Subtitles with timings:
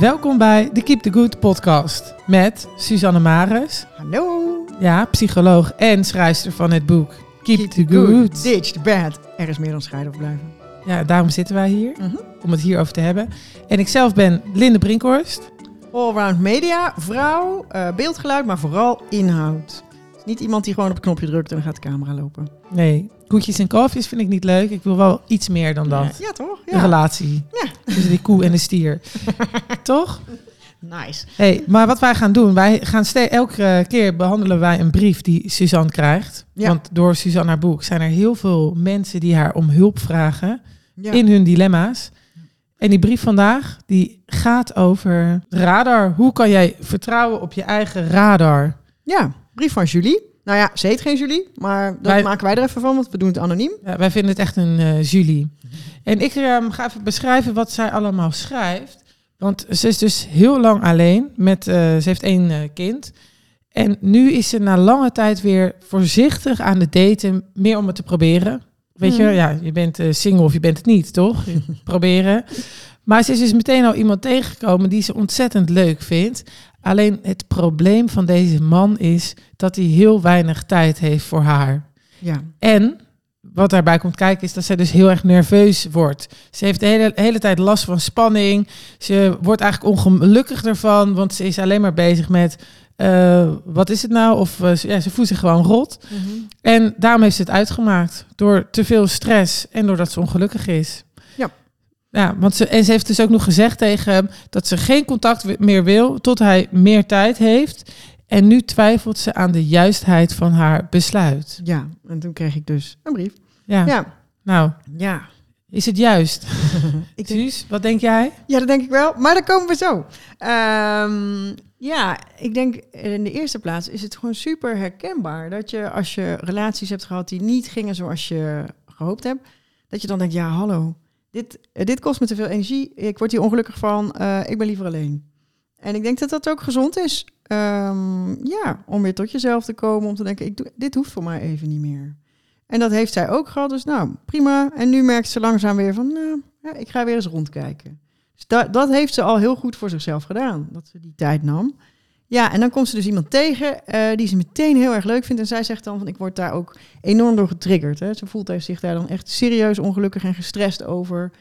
[0.00, 3.86] Welkom bij de Keep the Good podcast met Suzanne Maris.
[3.96, 4.40] Hallo.
[4.80, 7.12] Ja, psycholoog en schrijfster van het boek
[7.42, 8.42] Keep, the, Good.
[8.42, 9.20] Ditch the bad.
[9.36, 10.52] Er is meer dan scheiden of blijven.
[10.86, 12.16] Ja, daarom zitten wij hier, Mhm.
[12.42, 13.28] om het hierover te hebben.
[13.68, 15.50] En ik zelf ben Linde Brinkhorst.
[15.92, 19.84] Allround media, vrouw, eh, beeldgeluid, maar vooral inhoud.
[20.16, 22.48] Het niet iemand die gewoon op een knopje drukt en dan gaat de camera lopen.
[22.70, 24.70] Nee, koetjes en kalfjes vind ik niet leuk.
[24.70, 26.16] Ik wil wel iets meer dan dat.
[26.20, 26.58] Ja, toch?
[26.64, 26.80] De Ja.
[26.80, 27.68] relatie Ja.
[27.84, 29.00] tussen die koe en de stier.
[29.82, 30.20] Toch?
[30.80, 31.24] Nice.
[31.36, 35.50] Hey, maar wat wij gaan doen, wij gaan elke keer behandelen wij een brief die
[35.50, 36.46] Suzanne krijgt.
[36.54, 40.60] Want door Suzanne haar boek zijn er heel veel mensen die haar om hulp vragen
[41.00, 42.10] in hun dilemma's.
[42.78, 46.12] En die brief vandaag, die gaat over radar.
[46.16, 48.76] Hoe kan jij vertrouwen op je eigen radar?
[49.02, 50.20] ja, brief van Julie.
[50.46, 53.08] Nou ja, ze heet geen Julie, maar dat Wij- maken wij er even van, want
[53.10, 53.72] we doen het anoniem.
[53.84, 55.50] Ja, wij vinden het echt een eh, Julie.
[56.02, 59.04] En ik ehm, ga even beschrijven wat zij allemaal schrijft.
[59.38, 61.28] Want ze is dus heel lang alleen.
[61.36, 63.12] Met, eh, ze heeft één eh, kind.
[63.72, 67.44] En nu is ze na lange tijd weer voorzichtig aan het daten.
[67.54, 68.62] Meer om het te proberen.
[68.92, 69.32] Weet je, Mhm.
[69.34, 71.44] ja, je bent single of je bent het niet, toch?
[71.84, 72.44] proberen.
[73.04, 76.42] Maar ze is dus meteen al iemand tegengekomen die ze ontzettend leuk vindt.
[76.86, 81.86] Alleen het probleem van deze man is dat hij heel weinig tijd heeft voor haar.
[82.18, 82.42] Ja.
[82.58, 82.98] En
[83.40, 86.26] wat daarbij komt kijken is dat zij dus heel erg nerveus wordt.
[86.50, 88.68] Ze heeft de hele, hele tijd last van spanning.
[88.98, 92.56] Ze wordt eigenlijk ongelukkig ervan, want ze is alleen maar bezig met...
[92.96, 94.38] eh, wat is het nou?
[94.38, 95.98] Of eh, ze- ja, ze voelt zich gewoon rot.
[96.60, 98.26] En daarom heeft ze het uitgemaakt.
[98.34, 101.04] Door te veel stress en doordat ze ongelukkig is.
[102.16, 102.36] Ja.
[102.38, 105.58] Want ze, en ze heeft dus ook nog gezegd tegen hem dat ze geen contact
[105.58, 107.92] meer wil tot hij meer tijd heeft.
[108.26, 111.60] En nu twijfelt ze aan de juistheid van haar besluit.
[111.64, 113.32] Ja, en toen kreeg ik dus een brief.
[113.64, 113.86] Ja.
[113.86, 114.14] Ja.
[114.42, 115.22] Nou, Ja.
[115.70, 116.46] is het juist?
[117.14, 118.32] Ik denk, Suus, wat denk jij?
[118.46, 119.12] ja, dat denk ik wel.
[119.18, 120.06] Maar daar komen we zo.
[120.38, 125.90] Ehm, ja, ik denk in de eerste plaats is het gewoon super herkenbaar dat je
[125.90, 129.48] als je relaties hebt gehad die niet gingen zoals je gehoopt hebt,
[129.88, 130.94] dat je dan denkt, ja, hallo,
[131.36, 134.58] dit, eh, dit kost me te veel energie, ik word hier ongelukkig van, eh, ik
[134.58, 135.30] ben liever alleen.
[135.76, 139.74] En ik denk dat dat ook gezond is, Ehm, ja, om weer tot jezelf te
[139.74, 142.16] komen, om te denken, ik doe, dit hoeft voor mij even niet meer.
[142.66, 144.70] En dat heeft zij ook gehad, dus nou, prima.
[144.74, 148.00] En nu merkt ze langzaam weer van, nou, ja, ik ga weer eens rondkijken.
[148.34, 151.42] Dus da- dat heeft ze al heel goed voor zichzelf gedaan, dat ze die tijd
[151.42, 151.76] nam.
[152.28, 155.24] Ja, en dan komt ze dus iemand tegen eh, die ze meteen heel erg leuk
[155.24, 155.40] vindt.
[155.40, 158.00] En zij zegt dan van, ik word daar ook enorm door getriggerd.
[158.00, 158.14] Hè.
[158.14, 161.32] Ze voelt zich daar dan echt serieus ongelukkig en gestrest over.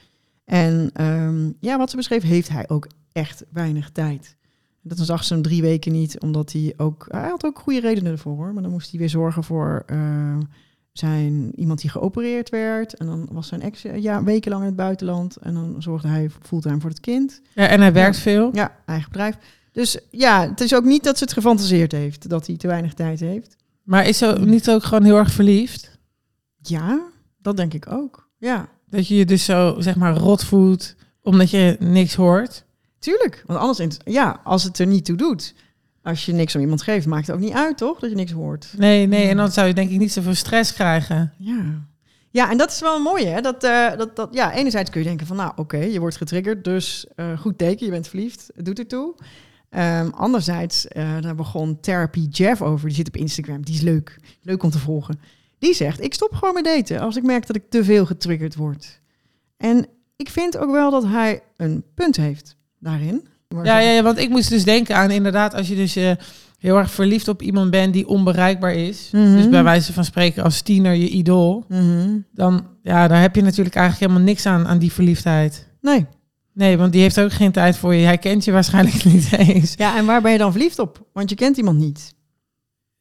[0.46, 4.36] En ehm, ja, wat ze beschreef, heeft hij ook echt weinig tijd.
[4.82, 7.06] Dat zag ze hem drie weken niet, omdat hij ook...
[7.10, 8.54] Hij had ook goede redenen ervoor, hoor.
[8.54, 10.38] Maar dan moest hij weer zorgen voor eh,
[10.92, 12.94] zijn, iemand die geopereerd werd.
[12.94, 15.36] En dan was zijn ex eh, ja, wekenlang in het buitenland.
[15.36, 17.42] En dan zorgde hij fulltime voor het kind.
[17.54, 18.50] Ja, en hij werkt veel.
[18.54, 19.38] Ja, eigen bedrijf.
[19.76, 22.94] Dus ja, het is ook niet dat ze het gefantaseerd heeft, dat hij te weinig
[22.94, 23.56] tijd heeft.
[23.84, 26.00] Maar is ze niet ook gewoon heel erg verliefd?
[26.62, 27.02] Ja,
[27.38, 28.30] dat denk ik ook.
[28.38, 32.64] Ja, Dat je je dus zo, zeg maar, rot voelt, omdat je niks hoort?
[33.00, 33.44] tuurlijk.
[33.46, 35.54] Want anders, ja, als het er niet toe doet,
[36.04, 38.00] als je niks om iemand geeft, maakt het ook niet uit, toch?
[38.00, 38.74] Dat je niks hoort.
[38.78, 41.34] Nee, nee, en dan zou je denk ik niet zoveel stress krijgen.
[41.38, 41.88] Ja.
[42.32, 43.42] Ja, en dat is wel een mooie, hè?
[43.42, 46.64] Dat, eh, dat, dat, ja, enerzijds kun je denken van, nou, oké, je wordt getriggerd,
[46.64, 49.16] dus eh, goed teken, je bent verliefd, het doet ertoe.
[49.76, 54.20] Ehm anderzijds, eh, daar begon Therapy Jeff over, die zit op Instagram, die is leuk,
[54.42, 55.20] leuk om te volgen.
[55.60, 58.56] Die zegt, ik stop gewoon met daten als ik merk dat ik te veel getriggerd
[58.56, 59.02] word.
[59.58, 63.28] En ik vind ook wel dat hij een punt heeft daarin.
[63.64, 66.12] Ja, ja, ja, want ik moest dus denken aan inderdaad, als je dus eh,
[66.60, 69.10] heel erg verliefd op iemand bent die onbereikbaar is.
[69.12, 69.36] Mhm.
[69.36, 71.66] Dus bij wijze van spreken als tiener je idool.
[71.68, 72.18] Mhm.
[72.34, 75.68] Dan, ja, daar heb je natuurlijk eigenlijk helemaal niks aan, aan die verliefdheid.
[75.82, 76.06] Nee.
[76.56, 78.06] Nee, want die heeft ook geen tijd voor je.
[78.06, 79.74] Hij kent je waarschijnlijk niet eens.
[79.74, 81.08] Ja, en waar ben je dan verliefd op?
[81.14, 82.16] Want je kent iemand niet.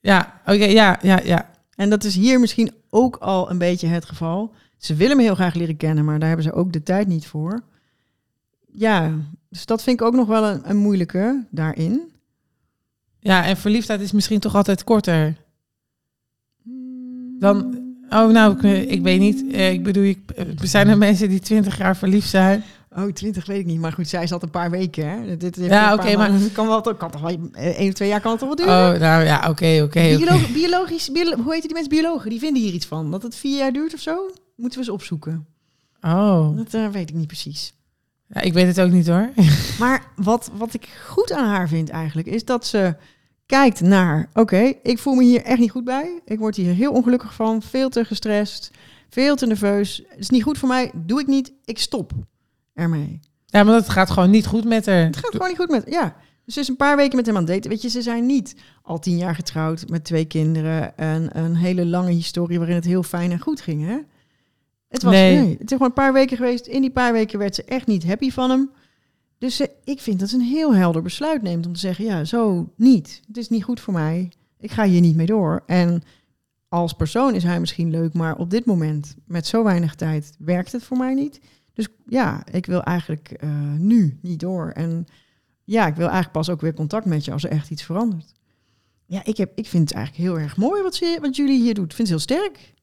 [0.00, 1.50] Ja, oké, ja, ja, ja.
[1.74, 4.54] En dat is hier misschien ook al een beetje het geval.
[4.76, 7.26] Ze willen me heel graag leren kennen, maar daar hebben ze ook de tijd niet
[7.26, 7.62] voor.
[8.72, 9.12] Ja,
[9.48, 12.12] dus dat vind ik ook nog wel een, een moeilijke daarin.
[13.18, 15.36] Ja, en verliefdheid is misschien toch altijd korter.
[17.38, 17.83] Dan,
[18.14, 19.52] oh nou, ik, ik weet niet.
[19.52, 22.64] Eh, Ik bedoel, ik, eh, zijn er mensen die twintig jaar verliefd zijn?
[22.96, 23.80] Oh, 20 weet ik niet.
[23.80, 25.08] Maar goed, zij zat een paar weken.
[25.08, 25.36] Hè?
[25.36, 28.20] Dit heeft Ja, oké, maar- kan wel, kan toch wel eh, één of twee jaar
[28.20, 28.94] kan het toch wel duren?
[28.94, 29.82] Oh, nou ja, oké, oké.
[29.82, 30.16] oké.
[30.16, 32.30] Biolo- biologisch, biolo- hoe heet die mensen biologen?
[32.30, 33.10] Die vinden hier iets van.
[33.10, 34.30] Dat het vier jaar duurt of zo?
[34.56, 35.46] Moeten we eens opzoeken.
[36.00, 37.72] Oh, Dat eh, weet ik niet precies.
[38.28, 39.30] ja, ik weet het ook niet hoor.
[39.78, 42.94] Maar wat, wat ik goed aan haar vind eigenlijk, is dat ze
[43.46, 46.20] kijkt naar, oké, ik voel me hier echt niet goed bij.
[46.24, 48.70] Ik word hier heel ongelukkig van, veel te gestrest,
[49.08, 50.02] veel te nerveus.
[50.08, 52.12] Het is niet goed voor mij, doe ik niet, ik stop
[52.74, 53.20] ermee.
[53.46, 55.04] Ja, maar dat gaat gewoon niet goed met haar.
[55.04, 55.84] Het gaat gewoon niet goed met...
[55.86, 57.70] Ja, dus ze is een paar weken met hem aan het daten.
[57.70, 60.96] Weet je, ze zijn niet al tien jaar getrouwd met twee kinderen...
[60.96, 63.98] en een hele lange historie waarin het heel fijn en goed ging, hè?
[64.88, 65.36] Het was, Nee.
[65.36, 65.50] nee.
[65.50, 66.66] het is gewoon een paar weken geweest.
[66.66, 68.70] In die paar weken werd ze echt niet happy van hem.
[69.44, 72.04] Dus ze- ik vind dat ze een heel helder besluit neemt om te zeggen...
[72.04, 73.20] ja, zo niet.
[73.26, 74.32] Het is niet goed voor mij.
[74.58, 75.62] Ik ga hier niet mee door.
[75.66, 76.02] En
[76.68, 78.12] als persoon is hij misschien leuk...
[78.12, 81.40] maar op dit moment, met zo weinig tijd, werkt het voor mij niet.
[81.72, 83.48] Dus ja, ik wil eigenlijk eh,
[83.78, 84.68] nu niet door.
[84.70, 85.06] En
[85.64, 88.32] ja, ik wil eigenlijk pas ook weer contact met je als er echt iets verandert.
[89.06, 91.74] Ja, ik, heb, ik vind het eigenlijk heel erg mooi wat, ze, wat jullie hier
[91.74, 91.90] doet.
[91.90, 92.74] Ik vind het heel sterk.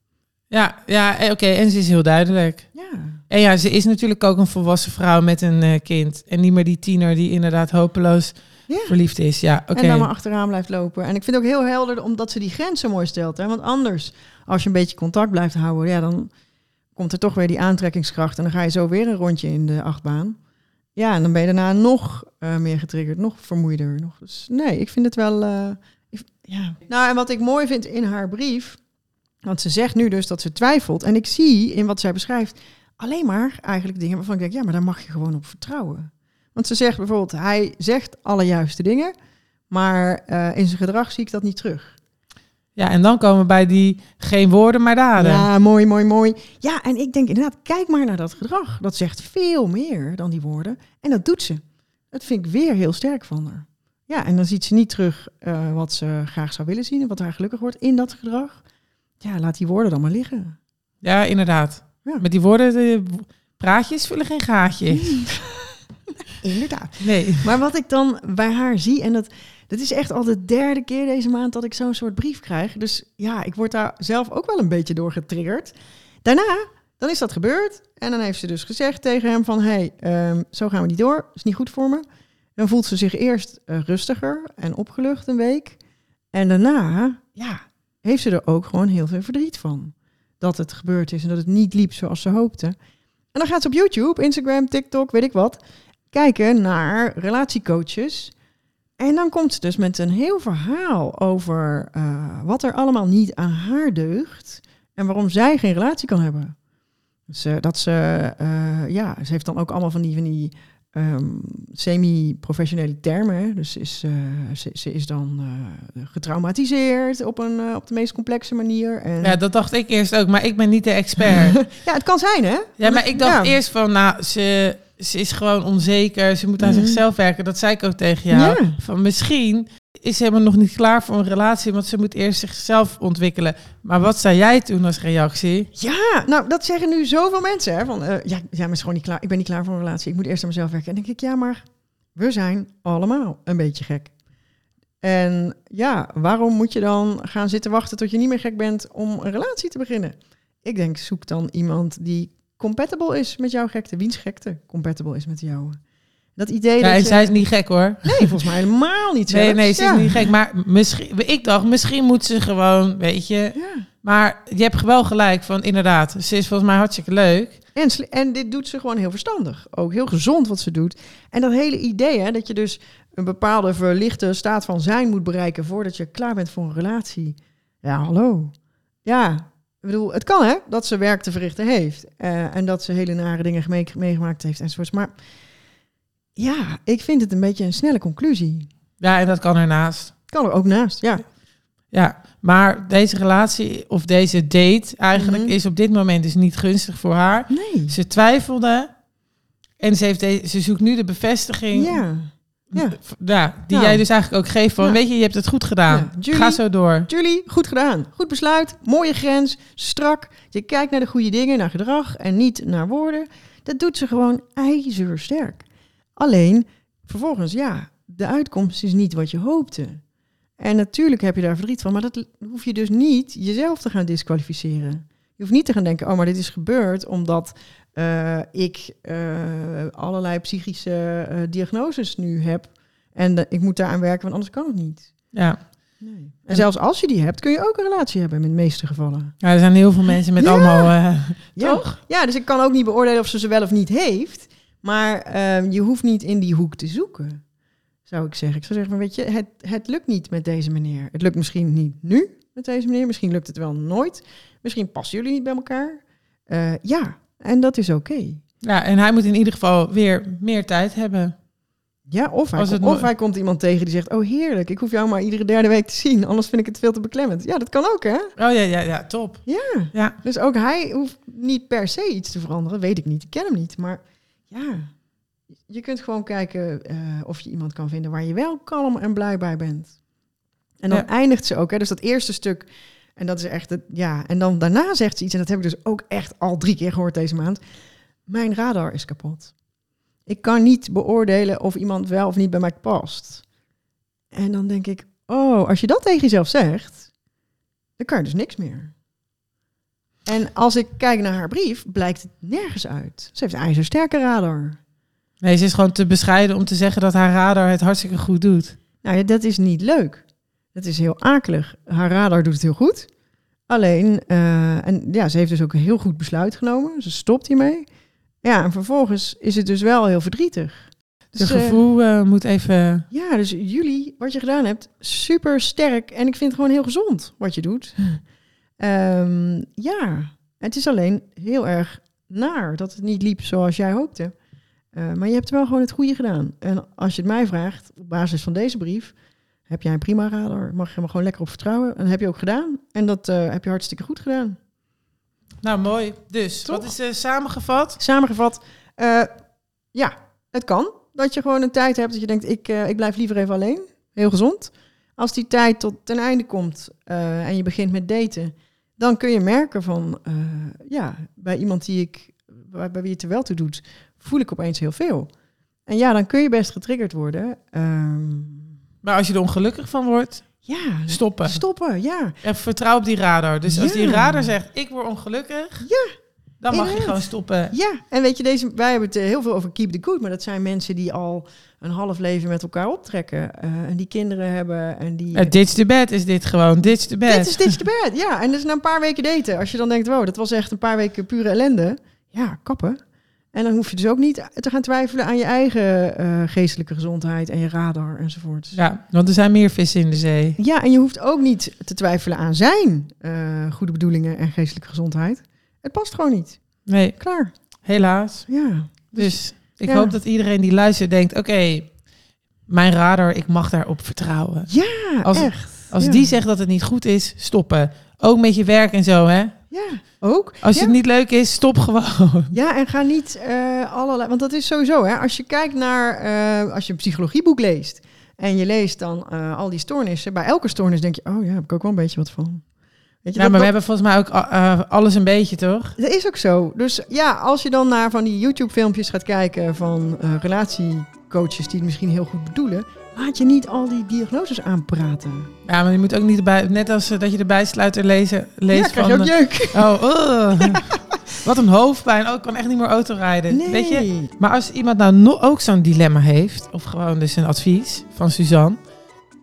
[0.47, 1.45] Ja, ja eh, oké.
[1.47, 2.69] En ze is heel duidelijk.
[2.73, 3.10] Ja.
[3.31, 6.23] En ja, ze is natuurlijk ook een volwassen vrouw met een eh, kind.
[6.27, 8.33] En niet meer die tiener die inderdaad hopeloos
[8.67, 8.77] ja.
[8.85, 9.39] verliefd is.
[9.39, 9.81] Ja, oké.
[9.81, 11.03] En dan maar achteraan blijft lopen.
[11.03, 13.37] En ik vind het ook heel helder omdat ze die grens zo mooi stelt.
[13.37, 13.47] Hè?
[13.47, 14.13] Want anders,
[14.45, 16.31] als je een beetje contact blijft houden, ja, dan
[16.93, 18.37] komt er toch weer die aantrekkingskracht.
[18.37, 20.37] En dan ga je zo weer een rondje in de achtbaan.
[20.93, 23.99] Ja, en dan ben je daarna nog eh, meer getriggerd, nog vermoeider.
[24.01, 24.17] Nog.
[24.19, 25.43] Dus nee, ik vind het wel.
[25.43, 25.67] eh,
[26.09, 26.75] ik- ja.
[26.87, 28.77] Nou, en wat ik mooi vind in haar brief.
[29.39, 31.03] Want ze zegt nu dus dat ze twijfelt.
[31.03, 32.59] En ik zie in wat zij beschrijft
[33.01, 36.12] alleen maar eigenlijk dingen waarvan ik denk, ja, maar daar mag je gewoon op vertrouwen.
[36.53, 39.15] Want ze zegt bijvoorbeeld, hij zegt alle juiste dingen,
[39.68, 42.00] maar eh, in zijn gedrag zie ik dat niet terug.
[42.74, 45.31] Ja, en dan komen we bij die geen woorden maar daden.
[45.31, 46.33] Ja, mooi, mooi, mooi.
[46.59, 48.80] Ja, en ik denk inderdaad, kijk maar naar dat gedrag.
[48.81, 50.80] Dat zegt veel meer dan die woorden.
[51.00, 51.56] En dat doet ze.
[52.09, 53.65] Dat vind ik weer heel sterk van haar.
[54.06, 57.07] Ja, en dan ziet ze niet terug eh, wat ze graag zou willen zien en
[57.07, 58.62] wat haar gelukkig wordt in dat gedrag.
[59.18, 60.59] Ja, laat die woorden dan maar liggen.
[61.00, 61.89] Ja, inderdaad.
[62.03, 62.18] Ja.
[62.21, 63.03] Met die woorden, de
[63.57, 64.88] praatjes vullen geen gaatje.
[66.42, 66.95] Inderdaad.
[67.06, 67.36] Nee.
[67.45, 69.27] Maar wat ik dan bij haar zie, en dat,
[69.68, 72.74] dat is echt al de derde keer deze maand dat ik zo'n soort brief krijg.
[72.74, 75.74] Dus ja, ik word daar zelf ook wel een beetje door getriggerd.
[76.21, 76.68] Daarna,
[76.98, 77.81] dan is dat gebeurd.
[77.94, 80.98] En dan heeft ze dus gezegd tegen hem van, hey, ehm, zo gaan we niet
[80.98, 81.30] door.
[81.33, 82.03] is niet goed voor me.
[82.53, 85.77] Dan voelt ze zich eerst eh, rustiger en opgelucht een week.
[86.30, 87.62] En daarna, ja,
[88.01, 89.94] heeft ze er ook gewoon heel veel verdriet van.
[90.41, 92.65] Dat het gebeurd is en dat het niet liep zoals ze hoopte.
[93.31, 95.63] En dan gaat ze op YouTube, Instagram, TikTok, weet ik wat,
[96.09, 98.31] kijken naar relatiecoaches.
[98.95, 103.35] En dan komt ze dus met een heel verhaal over eh, wat er allemaal niet
[103.35, 104.59] aan haar deugt
[104.93, 106.57] en waarom zij geen relatie kan hebben.
[107.25, 107.91] Dus eh, dat ze,
[108.38, 110.51] eh, ja, ze heeft dan ook allemaal van die, van die
[110.91, 111.25] ehm,
[111.73, 113.35] semi-professionele termen.
[113.35, 113.53] hè.
[113.53, 114.11] Dus is, eh,
[114.55, 115.39] ze, ze is dan
[115.95, 119.01] eh, getraumatiseerd op, een, eh, op de meest complexe manier.
[119.01, 121.53] En, Ja, dat dacht ik eerst ook, maar ik ben niet de expert.
[121.85, 122.57] ja, het kan zijn, hè?
[122.75, 123.51] Ja, maar ik dacht Ja.
[123.53, 126.35] eerst van, nou, ze, ze is gewoon onzeker.
[126.38, 126.79] Ze moet aan Mhm.
[126.79, 127.43] zichzelf werken.
[127.43, 128.63] Dat zei ik ook tegen jou.
[128.63, 128.71] Ja.
[128.79, 129.67] Van misschien
[130.01, 133.56] is helemaal nog niet klaar voor een relatie, want ze moet eerst zichzelf ontwikkelen.
[133.81, 135.68] Maar wat zei jij toen als reactie?
[135.71, 137.75] Ja, nou, dat zeggen nu zoveel mensen.
[137.75, 139.21] Hè, van, eh, ja, ja, maar gewoon niet klaar.
[139.21, 140.12] Ik ben niet klaar voor een relatie.
[140.12, 140.89] Ik moet eerst aan mezelf werken.
[140.89, 141.63] En denk ik, ja, maar
[142.12, 144.09] we zijn allemaal een beetje gek.
[145.00, 148.92] En ja, waarom moet je dan gaan zitten wachten tot je niet meer gek bent
[148.92, 150.13] om een relatie te beginnen?
[150.62, 153.98] Ik denk, zoek dan iemand die compatible is met jouw gekte.
[153.98, 155.71] Wiens gekte compatible is met de jouwe.
[156.41, 157.05] Dat idee Ja, dat en je...
[157.05, 157.95] zij is niet gek hoor.
[158.01, 159.57] Nee, volgens mij helemaal niet Nee, zelfs.
[159.59, 159.95] nee, ze is Ja.
[159.95, 160.29] niet gek.
[160.29, 163.51] Maar misschien, ik dacht, misschien moet ze gewoon, weet je.
[163.55, 163.88] Ja.
[164.01, 167.59] Maar je hebt wel gelijk van, inderdaad, ze is volgens mij hartstikke leuk.
[167.73, 169.67] En, en dit doet ze gewoon heel verstandig.
[169.69, 170.99] Ook heel gezond wat ze doet.
[171.29, 172.79] En dat hele idee, hè, dat je dus
[173.13, 177.36] een bepaalde verlichte staat van zijn moet bereiken voordat je klaar bent voor een relatie.
[177.81, 178.51] Ja, hallo.
[179.01, 179.33] Ja,
[179.81, 182.05] ik bedoel, het kan hè, dat ze werk te verrichten heeft.
[182.17, 184.91] eh, en dat ze hele nare dingen mee- meegemaakt heeft enzovoorts.
[184.91, 185.10] Maar
[186.33, 188.67] ja, ik vind het een beetje een snelle conclusie.
[188.97, 190.13] Ja, en dat kan ernaast.
[190.25, 191.19] Kan er ook naast, ja.
[191.89, 195.51] Ja, maar deze relatie of deze date eigenlijk Mhm.
[195.51, 197.45] is op dit moment dus niet gunstig voor haar.
[197.50, 197.89] Nee.
[197.89, 198.89] Ze twijfelde
[199.77, 202.15] en ze, heeft de- ze zoekt nu de bevestiging Ja.
[202.73, 202.89] Ja.
[203.25, 203.88] Ja, die Nou.
[203.89, 204.91] jij dus eigenlijk ook geeft van, Ja.
[204.91, 205.97] weet je, je hebt het goed gedaan.
[205.97, 207.03] Ja, Julie- Ga zo door.
[207.07, 208.05] Julie, goed gedaan.
[208.15, 210.27] Goed besluit, mooie grens, strak.
[210.50, 213.27] Je kijkt naar de goede dingen, naar gedrag en niet naar woorden.
[213.63, 215.63] Dat doet ze gewoon ijzersterk.
[216.21, 216.67] Alleen,
[217.05, 219.85] vervolgens, ja, de uitkomst is niet wat je hoopte.
[220.55, 223.89] En natuurlijk heb je daar verdriet van, maar dat hoef je dus niet jezelf te
[223.89, 225.07] gaan disqualificeren.
[225.35, 227.51] Je hoeft niet te gaan denken, oh, maar dit is gebeurd omdat
[227.93, 232.69] eh, ik eh, allerlei psychische eh, diagnoses nu heb.
[233.13, 235.13] En ik moet daaraan werken, want anders kan het niet.
[235.29, 235.69] Ja.
[235.97, 236.31] Nee.
[236.45, 238.87] En zelfs als je die hebt, kun je ook een relatie hebben in de meeste
[238.87, 239.33] gevallen.
[239.37, 240.51] ja, er zijn heel veel mensen met Ja.
[240.51, 241.15] allemaal...
[241.53, 241.73] Ja.
[241.73, 242.03] Toch?
[242.07, 244.49] Ja, dus ik kan ook niet beoordelen of ze ze wel of niet heeft.
[244.81, 247.43] Maar ehm, je hoeft niet in die hoek te zoeken,
[248.03, 248.57] zou ik zeggen.
[248.57, 251.09] Ik zou zeggen, maar weet je, het, het lukt niet met deze meneer.
[251.11, 253.07] Het lukt misschien niet nu met deze meneer.
[253.07, 254.23] Misschien lukt het wel nooit.
[254.61, 256.03] Misschien passen jullie niet bij elkaar.
[256.43, 258.35] Eh, ja, en dat is oké.
[258.57, 261.35] Ja, en hij moet in ieder geval weer meer tijd hebben.
[262.09, 264.09] Ja, of hij, komt, of hij komt iemand tegen die zegt...
[264.09, 266.25] oh heerlijk, ik hoef jou maar iedere derde week te zien...
[266.25, 267.43] anders vind ik het veel te beklemmend.
[267.43, 268.15] Ja, dat kan ook, hè?
[268.15, 269.39] Oh ja, ja, ja, top.
[269.43, 269.89] Ja.
[269.93, 272.79] Ja, Dus ook hij hoeft niet per se iets te veranderen.
[272.79, 273.77] Weet ik niet, ik ken hem niet.
[273.77, 274.01] Maar
[274.51, 274.79] ja,
[275.65, 278.12] je kunt gewoon kijken eh, of je iemand kan vinden...
[278.12, 280.01] waar je wel kalm en blij bij bent.
[280.79, 281.08] En dan Ja.
[281.08, 281.77] eindigt ze ook, hè?
[281.77, 282.65] Dus dat eerste stuk...
[283.13, 284.27] En dat is echt het, ja.
[284.27, 286.75] En dan daarna zegt ze iets, en dat heb ik dus ook echt al drie
[286.75, 287.60] keer gehoord deze maand.
[288.24, 289.53] Mijn radar is kapot.
[290.24, 293.48] Ik kan niet beoordelen of iemand wel of niet bij mij past.
[294.29, 297.12] En dan denk ik, oh, als je dat tegen jezelf zegt,
[297.96, 298.93] dan kan je dus niks meer.
[300.23, 303.29] En als ik kijk naar haar brief, blijkt het nergens uit.
[303.33, 304.79] Ze heeft een ijzersterke radar.
[305.37, 308.41] nee, ze is gewoon te bescheiden om te zeggen dat haar radar het hartstikke goed
[308.41, 308.77] doet.
[309.01, 310.25] Nou ja, dat is niet leuk.
[310.73, 311.75] Dat is heel akelig.
[311.85, 313.07] Haar radar doet het heel goed.
[313.65, 317.01] Alleen, eh, en ja, ze heeft dus ook een heel goed besluit genomen.
[317.01, 317.83] Ze stopt hiermee.
[318.39, 320.89] Ja, en vervolgens is het dus wel heel verdrietig.
[321.17, 323.05] Het Dus, eh, gevoel eh, moet even...
[323.09, 326.11] ja, dus jullie, wat je gedaan hebt, super sterk.
[326.11, 327.95] En ik vind het gewoon heel gezond wat je doet.
[328.81, 334.35] Ehm, ja, het is alleen heel erg naar dat het niet liep zoals jij hoopte.
[334.89, 336.55] Eh, maar je hebt wel gewoon het goede gedaan.
[336.59, 339.13] En als je het mij vraagt, op basis van deze brief,
[339.61, 340.73] heb jij een prima radar.
[340.73, 341.89] Mag je me gewoon lekker op vertrouwen.
[341.89, 342.79] En dat heb je ook gedaan.
[342.91, 344.59] En dat eh, heb je hartstikke goed gedaan.
[345.59, 346.13] Nou, mooi.
[346.27, 346.75] Dus, Toch?
[346.75, 347.95] wat is eh, samengevat?
[347.97, 348.63] Samengevat,
[349.91, 350.17] ja,
[350.51, 350.91] het kan.
[351.13, 353.81] Dat je gewoon een tijd hebt dat je denkt, ik, ik blijf liever even alleen.
[354.13, 354.71] Heel gezond.
[355.15, 358.53] Als die tijd tot ten einde komt en je begint met daten,
[359.01, 360.34] dan kun je merken van, eh,
[360.89, 363.84] ja, bij iemand die ik, bij, bij wie het er wel toe doet,
[364.17, 365.29] voel ik opeens heel veel.
[365.84, 367.58] En ja, dan kun je best getriggerd worden.
[367.70, 368.38] Ehm,
[369.00, 371.50] Maar als je er ongelukkig van wordt, ja, stoppen.
[371.50, 372.34] stoppen, ja.
[372.43, 373.60] En vertrouw op die radar.
[373.60, 376.08] Dus als die radar zegt, ik word ongelukkig, Ja,
[376.60, 377.70] dan mag je gewoon stoppen.
[377.72, 380.22] Ja, en weet je, deze, wij hebben het eh, heel veel over keep the good,
[380.22, 381.48] maar dat zijn mensen die al
[381.81, 385.38] een half leven met elkaar optrekken eh, en die kinderen hebben en die...
[385.38, 387.35] Uh, ditch the bed is dit gewoon, ditch the bed.
[387.35, 388.41] Dit is dit de bed, ja.
[388.41, 390.71] En dus na een paar weken daten, als je dan denkt, wow, dat was echt
[390.71, 391.97] een paar weken pure ellende.
[392.29, 393.00] Ja, kappen.
[393.51, 396.93] En dan hoef je dus ook niet te gaan twijfelen aan je eigen eh, geestelijke
[396.93, 398.69] gezondheid en je radar enzovoort.
[398.75, 400.53] Ja, want er zijn meer vissen in de zee.
[400.57, 403.07] Ja, en je hoeft ook niet te twijfelen aan zijn
[403.71, 405.41] goede bedoelingen en geestelijke gezondheid.
[405.81, 406.59] Het past gewoon niet.
[406.83, 407.51] Nee, Klaar.
[407.81, 408.45] helaas.
[408.47, 408.88] Ja.
[409.09, 409.95] Dus ik Ja.
[409.95, 411.81] hoop dat iedereen die luistert denkt, oké,
[412.65, 414.63] mijn radar, ik mag daarop vertrouwen.
[414.67, 415.69] Ja, Als- echt.
[415.89, 416.11] Als Ja.
[416.11, 417.91] die zegt dat het niet goed is, stoppen.
[418.17, 419.43] Ook met je werk en zo, hè.
[419.69, 419.88] Ja,
[420.19, 420.53] ook.
[420.61, 420.81] Als ja.
[420.81, 422.45] het niet leuk is, stop gewoon.
[422.51, 424.27] Ja, en ga niet eh, allerlei...
[424.27, 425.17] Want dat is sowieso, hè.
[425.17, 426.17] Als je kijkt naar...
[426.17, 428.00] eh, als je een psychologieboek leest...
[428.35, 430.33] en je leest dan eh, al die stoornissen...
[430.33, 431.21] bij elke stoornis denk je...
[431.23, 432.61] oh ja, heb ik ook wel een beetje wat van.
[433.23, 435.93] Weet je, Ja, dat, maar we hebben volgens mij ook uh, alles een beetje, toch?
[435.95, 436.71] dat is ook zo.
[436.75, 439.75] Dus ja, als je dan naar van die YouTube-filmpjes gaat kijken...
[439.75, 442.85] van eh, relatiecoaches die het misschien heel goed bedoelen...
[443.15, 445.31] laat je niet al die diagnoses aanpraten.
[445.67, 448.47] Ja, maar je moet ook niet erbij, net als eh, dat je de bijsluiter lezen,
[448.55, 449.25] leest ja, krijg van...
[449.25, 449.69] je ook jeuk.
[449.75, 450.59] Oh,
[451.45, 452.27] wat een hoofdpijn.
[452.27, 453.55] Oh, ik kan echt niet meer autorijden.
[453.55, 453.69] Nee.
[453.69, 454.27] Weet je?
[454.39, 458.31] Maar als iemand nou no- ook zo'n dilemma heeft, of gewoon dus een advies van
[458.31, 458.77] Suzanne,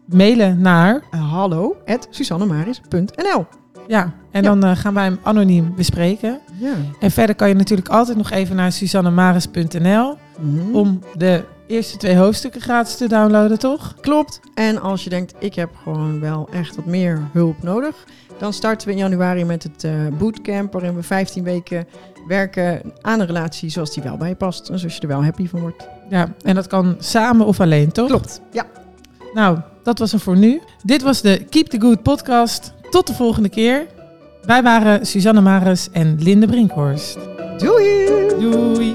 [0.06, 3.47] mailen naar, hallo, at susannemaris.nl
[3.88, 4.49] ja, en Ja.
[4.49, 6.38] dan eh, gaan wij hem anoniem bespreken.
[6.59, 6.73] Ja.
[7.00, 10.75] En verder kan je natuurlijk altijd nog even naar suzannemaris.nl Mhm.
[10.75, 13.95] om de eerste twee hoofdstukken gratis te downloaden, toch?
[14.00, 14.40] Klopt.
[14.54, 18.04] En als je denkt, ik heb gewoon wel echt wat meer hulp nodig,
[18.38, 21.87] dan starten we in januari met het eh, bootcamp, waarin we 15 weken
[22.26, 24.68] werken aan een relatie zoals die wel bij je past.
[24.68, 25.88] En zoals je er wel happy van wordt.
[26.09, 28.07] Ja, en dat kan samen of alleen, toch?
[28.09, 28.40] Klopt.
[28.52, 28.66] Ja.
[29.35, 30.61] Nou, dat was hem voor nu.
[30.83, 32.73] Dit was de Keep the Good podcast.
[32.90, 33.87] Tot de volgende keer.
[34.42, 37.18] Wij waren Suzanne Maris en Linde Brinkhorst.
[37.59, 38.07] Doei!
[38.40, 38.95] Doei!